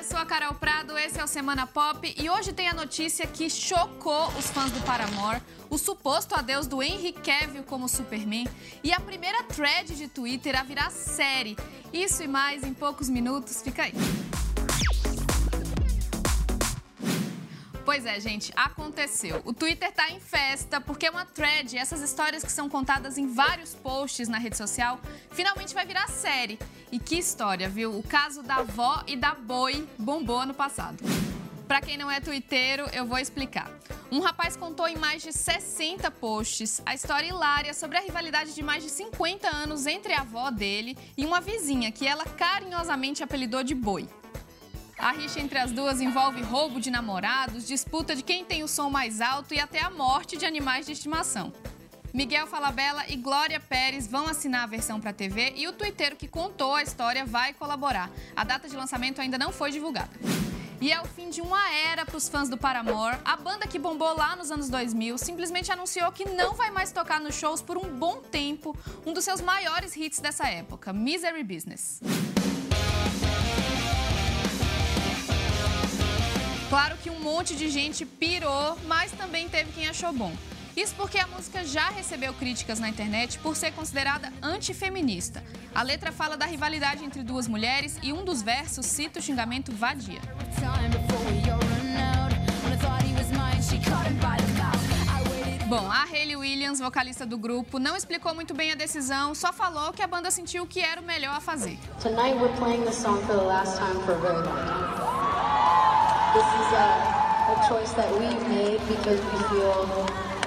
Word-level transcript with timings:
eu 0.00 0.04
sou 0.04 0.18
a 0.18 0.24
Carol 0.24 0.54
Prado, 0.54 0.96
esse 0.96 1.20
é 1.20 1.24
o 1.24 1.26
Semana 1.26 1.66
Pop 1.66 2.14
e 2.18 2.30
hoje 2.30 2.54
tem 2.54 2.66
a 2.68 2.72
notícia 2.72 3.26
que 3.26 3.50
chocou 3.50 4.28
os 4.28 4.46
fãs 4.46 4.72
do 4.72 4.80
Paramore, 4.80 5.42
o 5.68 5.76
suposto 5.76 6.34
adeus 6.34 6.66
do 6.66 6.82
Henry 6.82 7.12
Cavill 7.12 7.64
como 7.64 7.86
Superman 7.86 8.48
e 8.82 8.94
a 8.94 9.00
primeira 9.00 9.42
thread 9.42 9.94
de 9.94 10.08
Twitter 10.08 10.58
a 10.58 10.62
virar 10.62 10.90
série. 10.90 11.54
Isso 11.92 12.22
e 12.22 12.26
mais 12.26 12.64
em 12.64 12.72
poucos 12.72 13.10
minutos, 13.10 13.60
fica 13.60 13.82
aí. 13.82 13.92
Pois 17.90 18.06
é, 18.06 18.20
gente, 18.20 18.52
aconteceu. 18.54 19.42
O 19.44 19.52
Twitter 19.52 19.90
tá 19.90 20.08
em 20.10 20.20
festa 20.20 20.80
porque 20.80 21.10
uma 21.10 21.24
thread, 21.24 21.76
essas 21.76 22.00
histórias 22.00 22.44
que 22.44 22.52
são 22.52 22.68
contadas 22.68 23.18
em 23.18 23.26
vários 23.26 23.74
posts 23.74 24.28
na 24.28 24.38
rede 24.38 24.56
social, 24.56 25.00
finalmente 25.32 25.74
vai 25.74 25.84
virar 25.84 26.06
série. 26.06 26.56
E 26.92 27.00
que 27.00 27.18
história, 27.18 27.68
viu? 27.68 27.98
O 27.98 28.02
caso 28.04 28.44
da 28.44 28.58
avó 28.58 29.02
e 29.08 29.16
da 29.16 29.34
boi 29.34 29.88
bombou 29.98 30.38
ano 30.38 30.54
passado. 30.54 31.02
Para 31.66 31.80
quem 31.80 31.98
não 31.98 32.08
é 32.08 32.20
twitteiro, 32.20 32.86
eu 32.92 33.04
vou 33.04 33.18
explicar. 33.18 33.68
Um 34.08 34.20
rapaz 34.20 34.54
contou 34.54 34.86
em 34.86 34.96
mais 34.96 35.20
de 35.24 35.32
60 35.32 36.12
posts 36.12 36.80
a 36.86 36.94
história 36.94 37.26
hilária 37.26 37.74
sobre 37.74 37.98
a 37.98 38.02
rivalidade 38.02 38.54
de 38.54 38.62
mais 38.62 38.84
de 38.84 38.90
50 38.90 39.48
anos 39.48 39.88
entre 39.88 40.12
a 40.12 40.20
avó 40.20 40.48
dele 40.52 40.96
e 41.16 41.26
uma 41.26 41.40
vizinha 41.40 41.90
que 41.90 42.06
ela 42.06 42.24
carinhosamente 42.24 43.24
apelidou 43.24 43.64
de 43.64 43.74
boi. 43.74 44.08
A 45.00 45.12
rixa 45.12 45.40
entre 45.40 45.58
as 45.58 45.72
duas 45.72 45.98
envolve 45.98 46.42
roubo 46.42 46.78
de 46.78 46.90
namorados, 46.90 47.66
disputa 47.66 48.14
de 48.14 48.22
quem 48.22 48.44
tem 48.44 48.62
o 48.62 48.68
som 48.68 48.90
mais 48.90 49.22
alto 49.22 49.54
e 49.54 49.58
até 49.58 49.80
a 49.80 49.88
morte 49.88 50.36
de 50.36 50.44
animais 50.44 50.84
de 50.84 50.92
estimação. 50.92 51.50
Miguel 52.12 52.46
Falabella 52.46 53.04
e 53.08 53.16
Glória 53.16 53.58
Pérez 53.58 54.06
vão 54.06 54.26
assinar 54.26 54.64
a 54.64 54.66
versão 54.66 55.00
para 55.00 55.12
TV 55.12 55.54
e 55.56 55.66
o 55.66 55.72
twitteiro 55.72 56.16
que 56.16 56.28
contou 56.28 56.74
a 56.74 56.82
história 56.82 57.24
vai 57.24 57.54
colaborar. 57.54 58.10
A 58.36 58.44
data 58.44 58.68
de 58.68 58.76
lançamento 58.76 59.22
ainda 59.22 59.38
não 59.38 59.50
foi 59.50 59.70
divulgada. 59.70 60.10
E 60.82 60.92
é 60.92 61.00
o 61.00 61.06
fim 61.06 61.30
de 61.30 61.40
uma 61.40 61.72
era 61.72 62.04
para 62.04 62.16
os 62.16 62.28
fãs 62.28 62.50
do 62.50 62.58
Paramore. 62.58 63.18
A 63.24 63.36
banda 63.36 63.66
que 63.66 63.78
bombou 63.78 64.14
lá 64.14 64.36
nos 64.36 64.50
anos 64.50 64.68
2000 64.68 65.16
simplesmente 65.16 65.72
anunciou 65.72 66.12
que 66.12 66.28
não 66.28 66.52
vai 66.52 66.70
mais 66.70 66.92
tocar 66.92 67.20
nos 67.20 67.34
shows 67.36 67.62
por 67.62 67.78
um 67.78 67.88
bom 67.96 68.18
tempo, 68.18 68.76
um 69.06 69.14
dos 69.14 69.24
seus 69.24 69.40
maiores 69.40 69.96
hits 69.96 70.20
dessa 70.20 70.46
época, 70.46 70.92
Misery 70.92 71.42
Business. 71.42 72.00
Claro 76.70 76.96
que 76.98 77.10
um 77.10 77.18
monte 77.18 77.56
de 77.56 77.68
gente 77.68 78.06
pirou, 78.06 78.78
mas 78.86 79.10
também 79.10 79.48
teve 79.48 79.72
quem 79.72 79.88
achou 79.88 80.12
bom. 80.12 80.32
Isso 80.76 80.94
porque 80.94 81.18
a 81.18 81.26
música 81.26 81.64
já 81.64 81.88
recebeu 81.88 82.32
críticas 82.32 82.78
na 82.78 82.88
internet 82.88 83.40
por 83.40 83.56
ser 83.56 83.72
considerada 83.72 84.32
antifeminista. 84.40 85.42
A 85.74 85.82
letra 85.82 86.12
fala 86.12 86.36
da 86.36 86.46
rivalidade 86.46 87.04
entre 87.04 87.24
duas 87.24 87.48
mulheres 87.48 87.98
e 88.04 88.12
um 88.12 88.24
dos 88.24 88.40
versos 88.40 88.86
cita 88.86 89.18
o 89.18 89.22
xingamento 89.22 89.72
vadia. 89.72 90.20
Bom, 95.66 95.90
a 95.90 96.04
Hayley 96.04 96.36
Williams, 96.36 96.78
vocalista 96.78 97.26
do 97.26 97.36
grupo, 97.36 97.80
não 97.80 97.96
explicou 97.96 98.32
muito 98.32 98.54
bem 98.54 98.70
a 98.70 98.76
decisão, 98.76 99.34
só 99.34 99.52
falou 99.52 99.92
que 99.92 100.02
a 100.02 100.06
banda 100.06 100.30
sentiu 100.30 100.68
que 100.68 100.78
era 100.78 101.00
o 101.00 101.04
melhor 101.04 101.34
a 101.34 101.40
fazer. 101.40 101.76
Tonight 102.00 102.38
we're 102.38 102.56
playing 102.58 102.84
the 102.84 102.92
song 102.92 103.20
for 103.26 103.34
the 103.34 103.42
last 103.42 103.76
time 103.76 104.00
for 104.04 104.14
very 104.20 104.36
long 104.36 104.44
time. 104.44 104.99
This 106.32 106.46
is 106.46 106.72
a, 106.78 106.88
a 107.54 107.66
choice 107.68 107.90
that 107.94 108.08
we 108.12 108.26
made 108.48 108.80
because 108.86 109.18
we 109.18 109.38
feel 109.50 109.82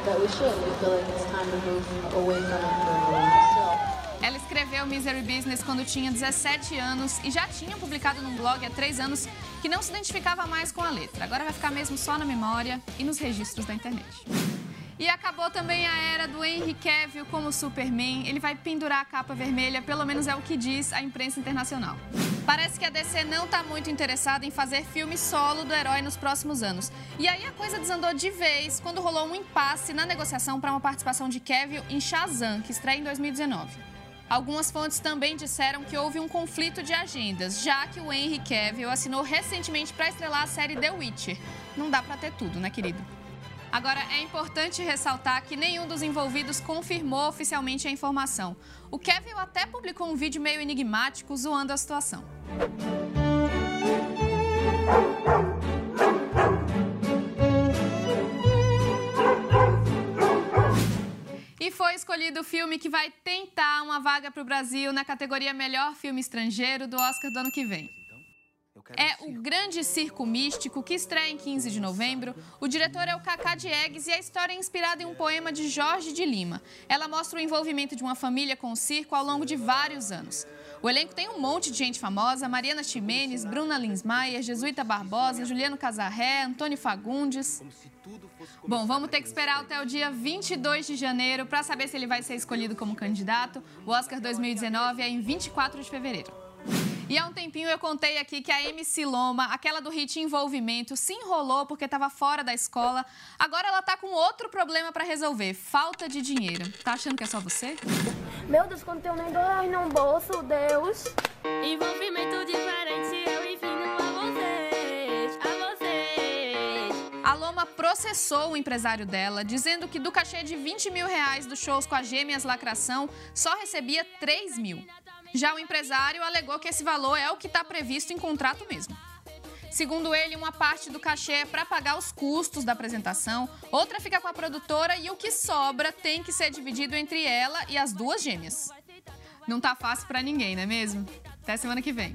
that 0.06 0.18
we 0.18 0.28
should. 0.30 0.56
We 0.64 0.72
feel 0.80 0.96
like 0.96 1.10
it's 1.10 1.26
time 1.26 1.46
to 1.52 1.58
move 1.68 1.86
away 2.16 2.40
from 2.40 2.62
it 2.64 2.76
for 2.84 2.96
a 2.96 3.12
while. 3.12 4.04
Ela 4.22 4.38
escreveu 4.38 4.86
Misery 4.86 5.22
Business 5.22 5.62
quando 5.62 5.84
tinha 5.84 6.10
17 6.10 6.78
anos 6.78 7.20
e 7.26 7.30
já 7.30 7.46
tinha 7.48 7.76
publicado 7.76 8.22
num 8.22 8.34
blog 8.38 8.66
há 8.66 8.70
3 8.70 9.02
anos 9.02 9.28
que 9.62 9.68
não 9.68 9.82
se 9.82 9.92
identificava 9.92 10.48
mais 10.48 10.72
com 10.72 10.82
a 10.82 10.90
letra. 10.90 11.26
Agora 11.26 11.44
vai 11.44 11.52
ficar 11.52 11.70
mesmo 11.70 11.98
só 11.98 12.18
na 12.18 12.24
memória 12.24 12.82
e 12.98 13.04
nos 13.04 13.20
registros 13.20 13.66
da 13.66 13.74
internet. 13.74 14.53
E 15.04 15.10
acabou 15.10 15.50
também 15.50 15.86
a 15.86 15.98
era 16.14 16.30
do 16.30 16.46
Henry 16.46 16.74
Cavill 16.76 17.26
como 17.26 17.52
Superman. 17.52 18.26
Ele 18.26 18.40
vai 18.40 18.56
pendurar 18.56 19.02
a 19.02 19.06
capa 19.06 19.36
vermelha, 19.36 19.82
pelo 19.82 20.06
menos 20.06 20.28
é 20.28 20.34
o 20.34 20.42
que 20.42 20.56
diz 20.56 20.94
a 20.94 21.02
imprensa 21.02 21.42
internacional. 21.42 21.98
Parece 22.46 22.80
que 22.80 22.86
a 22.86 22.90
DC 22.90 23.26
não 23.26 23.44
está 23.44 23.62
muito 23.64 23.90
interessada 23.90 24.46
em 24.46 24.50
fazer 24.50 24.86
filme 24.86 25.18
solo 25.18 25.66
do 25.66 25.74
herói 25.74 26.02
nos 26.02 26.16
próximos 26.16 26.64
anos. 26.64 26.90
E 27.20 27.28
aí 27.28 27.44
a 27.44 27.52
coisa 27.52 27.80
desandou 27.80 28.14
de 28.14 28.30
vez 28.30 28.80
quando 28.80 29.02
rolou 29.02 29.28
um 29.28 29.36
impasse 29.36 29.92
na 29.92 30.06
negociação 30.06 30.62
para 30.62 30.72
uma 30.72 30.80
participação 30.80 31.28
de 31.28 31.42
Cavill 31.42 31.84
em 31.90 32.00
Shazam, 32.00 32.62
que 32.62 32.72
estreia 32.72 33.00
em 33.00 33.04
2019. 33.04 33.78
Algumas 34.30 34.72
fontes 34.72 35.00
também 35.00 35.36
disseram 35.36 35.84
que 35.84 35.98
houve 35.98 36.18
um 36.18 36.30
conflito 36.30 36.82
de 36.82 36.94
agendas, 36.94 37.62
já 37.62 37.86
que 37.88 38.00
o 38.00 38.10
Henry 38.10 38.40
Cavill 38.40 38.90
assinou 38.90 39.22
recentemente 39.22 39.92
para 39.92 40.08
estrelar 40.08 40.44
a 40.44 40.48
série 40.48 40.78
The 40.78 40.92
Witcher. 40.92 41.38
Não 41.76 41.90
dá 41.90 42.02
para 42.02 42.16
ter 42.16 42.32
tudo, 42.32 42.58
né, 42.58 42.70
querido? 42.70 43.23
Agora, 43.74 44.02
é 44.12 44.22
importante 44.22 44.84
ressaltar 44.84 45.44
que 45.46 45.56
nenhum 45.56 45.88
dos 45.88 46.04
envolvidos 46.04 46.60
confirmou 46.60 47.28
oficialmente 47.28 47.88
a 47.88 47.92
informação. 47.92 48.56
O 48.92 49.00
Kevin 49.00 49.32
até 49.32 49.66
publicou 49.66 50.12
um 50.12 50.16
vídeo 50.16 50.40
meio 50.40 50.62
enigmático 50.62 51.36
zoando 51.36 51.74
a 51.74 51.78
situação. 51.78 52.24
E 61.60 61.72
foi 61.72 61.96
escolhido 61.96 62.42
o 62.42 62.44
filme 62.44 62.78
que 62.78 62.90
vai 62.90 63.10
tentar 63.24 63.82
uma 63.82 64.00
vaga 64.00 64.30
para 64.30 64.44
o 64.44 64.46
Brasil 64.46 64.94
na 64.94 65.04
categoria 65.04 65.52
Melhor 65.52 65.96
Filme 65.96 66.22
Estrangeiro 66.22 66.88
do 66.88 66.98
Oscar 66.98 67.32
do 67.32 67.40
ano 67.40 67.52
que 67.52 67.66
vem. 67.66 68.03
É 68.98 69.16
o 69.24 69.32
Grande 69.42 69.82
Circo 69.82 70.26
Místico, 70.26 70.84
que 70.84 70.94
estreia 70.94 71.32
em 71.32 71.38
15 71.38 71.72
de 71.72 71.80
novembro. 71.80 72.36
O 72.60 72.68
diretor 72.68 73.08
é 73.08 73.16
o 73.16 73.22
Cacá 73.22 73.56
Diegues 73.56 74.08
e 74.08 74.12
a 74.12 74.20
história 74.20 74.52
é 74.52 74.58
inspirada 74.58 75.02
em 75.02 75.06
um 75.06 75.16
poema 75.16 75.54
de 75.54 75.70
Jorge 75.70 76.12
de 76.12 76.26
Lima. 76.26 76.62
Ela 76.90 77.08
mostra 77.08 77.40
o 77.40 77.42
envolvimento 77.42 77.96
de 77.96 78.04
uma 78.04 78.14
família 78.14 78.58
com 78.58 78.74
o 78.74 78.76
circo 78.76 79.16
ao 79.16 79.24
longo 79.24 79.46
de 79.46 79.56
vários 79.56 80.12
anos. 80.12 80.46
O 80.82 80.90
elenco 80.90 81.16
tem 81.16 81.30
um 81.30 81.40
monte 81.40 81.72
de 81.72 81.78
gente 81.78 81.98
famosa: 81.98 82.50
Mariana 82.50 82.84
Ximenes, 82.84 83.46
Bruna 83.46 83.78
Linsmaier, 83.78 84.42
Jesuíta 84.42 84.84
Barbosa, 84.84 85.46
Juliano 85.46 85.78
Casarré, 85.78 86.44
Antônio 86.44 86.78
Fagundes. 86.78 87.64
Bom, 88.68 88.86
vamos 88.86 89.10
ter 89.10 89.22
que 89.22 89.28
esperar 89.28 89.62
até 89.62 89.82
o 89.82 89.86
dia 89.86 90.12
22 90.12 90.88
de 90.88 90.98
janeiro 90.98 91.46
para 91.46 91.64
saber 91.64 91.88
se 91.88 91.96
ele 91.96 92.06
vai 92.06 92.22
ser 92.22 92.36
escolhido 92.36 92.76
como 92.76 92.96
candidato. 92.96 93.64
O 93.86 93.92
Oscar 93.92 94.20
2019 94.20 95.02
é 95.02 95.08
em 95.08 95.22
24 95.22 95.82
de 95.82 95.90
fevereiro. 95.90 96.44
E 97.10 97.18
há 97.18 97.28
um 97.28 97.34
tempinho 97.34 97.70
eu 97.70 97.78
contei 97.78 98.18
aqui 98.18 98.42
que 98.42 98.52
a 98.52 98.62
MC 98.64 99.06
Loma, 99.06 99.46
aquela 99.48 99.82
do 99.82 99.90
hit 99.90 100.20
Envolvimento, 100.20 100.96
se 100.96 101.14
enrolou 101.14 101.66
porque 101.66 101.86
estava 101.86 102.10
fora 102.10 102.44
da 102.44 102.54
escola. 102.54 103.06
Agora 103.38 103.68
ela 103.68 103.82
tá 103.82 103.98
com 103.98 104.08
outro 104.08 104.50
problema 104.50 104.92
para 104.92 105.04
resolver: 105.04 105.54
falta 105.54 106.08
de 106.08 106.22
dinheiro. 106.22 106.72
Tá 106.84 106.94
achando 106.94 107.18
que 107.18 107.24
é 107.24 107.28
só 107.28 107.40
você? 107.40 107.76
Meu 108.48 108.66
Deus, 108.68 108.84
quando 108.84 109.02
tenho 109.02 109.16
nem 109.16 109.32
dois 109.32 109.72
no 109.72 109.90
bolso, 109.90 110.42
Deus. 110.44 111.04
Envolvimento 111.64 112.46
diferente, 112.46 113.30
eu 113.30 113.52
ensino 113.52 113.84
a 113.84 114.32
vocês, 114.32 115.38
a 115.42 115.76
vocês. 115.76 117.24
A 117.24 117.34
Loma 117.34 117.66
processou 117.66 118.52
o 118.52 118.58
empresário 118.58 119.06
dela, 119.06 119.44
dizendo 119.44 119.88
que 119.90 120.00
do 120.00 120.12
cachê 120.12 120.42
de 120.42 120.56
20 120.56 120.90
mil 120.90 121.06
reais 121.06 121.46
dos 121.46 121.60
shows 121.60 121.86
com 121.86 121.96
a 121.96 122.02
Gêmeas 122.02 122.46
Lacração, 122.46 123.10
só 123.36 123.56
recebia 123.58 124.06
3 124.20 124.58
mil. 124.58 124.86
Já 125.34 125.54
o 125.54 125.60
empresário 125.60 126.24
alegou 126.24 126.60
que 126.60 126.68
esse 126.68 126.84
valor 126.84 127.18
é 127.18 127.32
o 127.32 127.38
que 127.38 127.48
está 127.48 127.64
previsto 127.64 128.14
em 128.14 128.18
contrato 128.18 128.66
mesmo. 128.70 128.96
Segundo 129.72 130.14
ele, 130.14 130.36
uma 130.36 130.52
parte 130.52 130.92
do 130.92 131.00
cachê 131.00 131.32
é 131.32 131.46
para 131.46 131.66
pagar 131.66 131.98
os 131.98 132.12
custos 132.12 132.64
da 132.64 132.74
apresentação, 132.74 133.50
outra 133.72 134.00
fica 134.00 134.22
com 134.22 134.28
a 134.28 134.34
produtora 134.34 134.96
e 134.98 135.10
o 135.10 135.16
que 135.16 135.32
sobra 135.32 135.92
tem 135.92 136.22
que 136.22 136.32
ser 136.32 136.52
dividido 136.52 136.96
entre 136.96 137.26
ela 137.26 137.60
e 137.68 137.76
as 137.76 137.92
duas 137.92 138.22
gêmeas. 138.22 138.70
Não 139.48 139.60
tá 139.60 139.76
fácil 139.76 140.08
para 140.08 140.22
ninguém, 140.22 140.56
não 140.56 140.62
é 140.62 140.68
mesmo? 140.68 141.08
Até 141.42 141.58
semana 141.58 141.82
que 141.82 141.92
vem. 141.92 142.14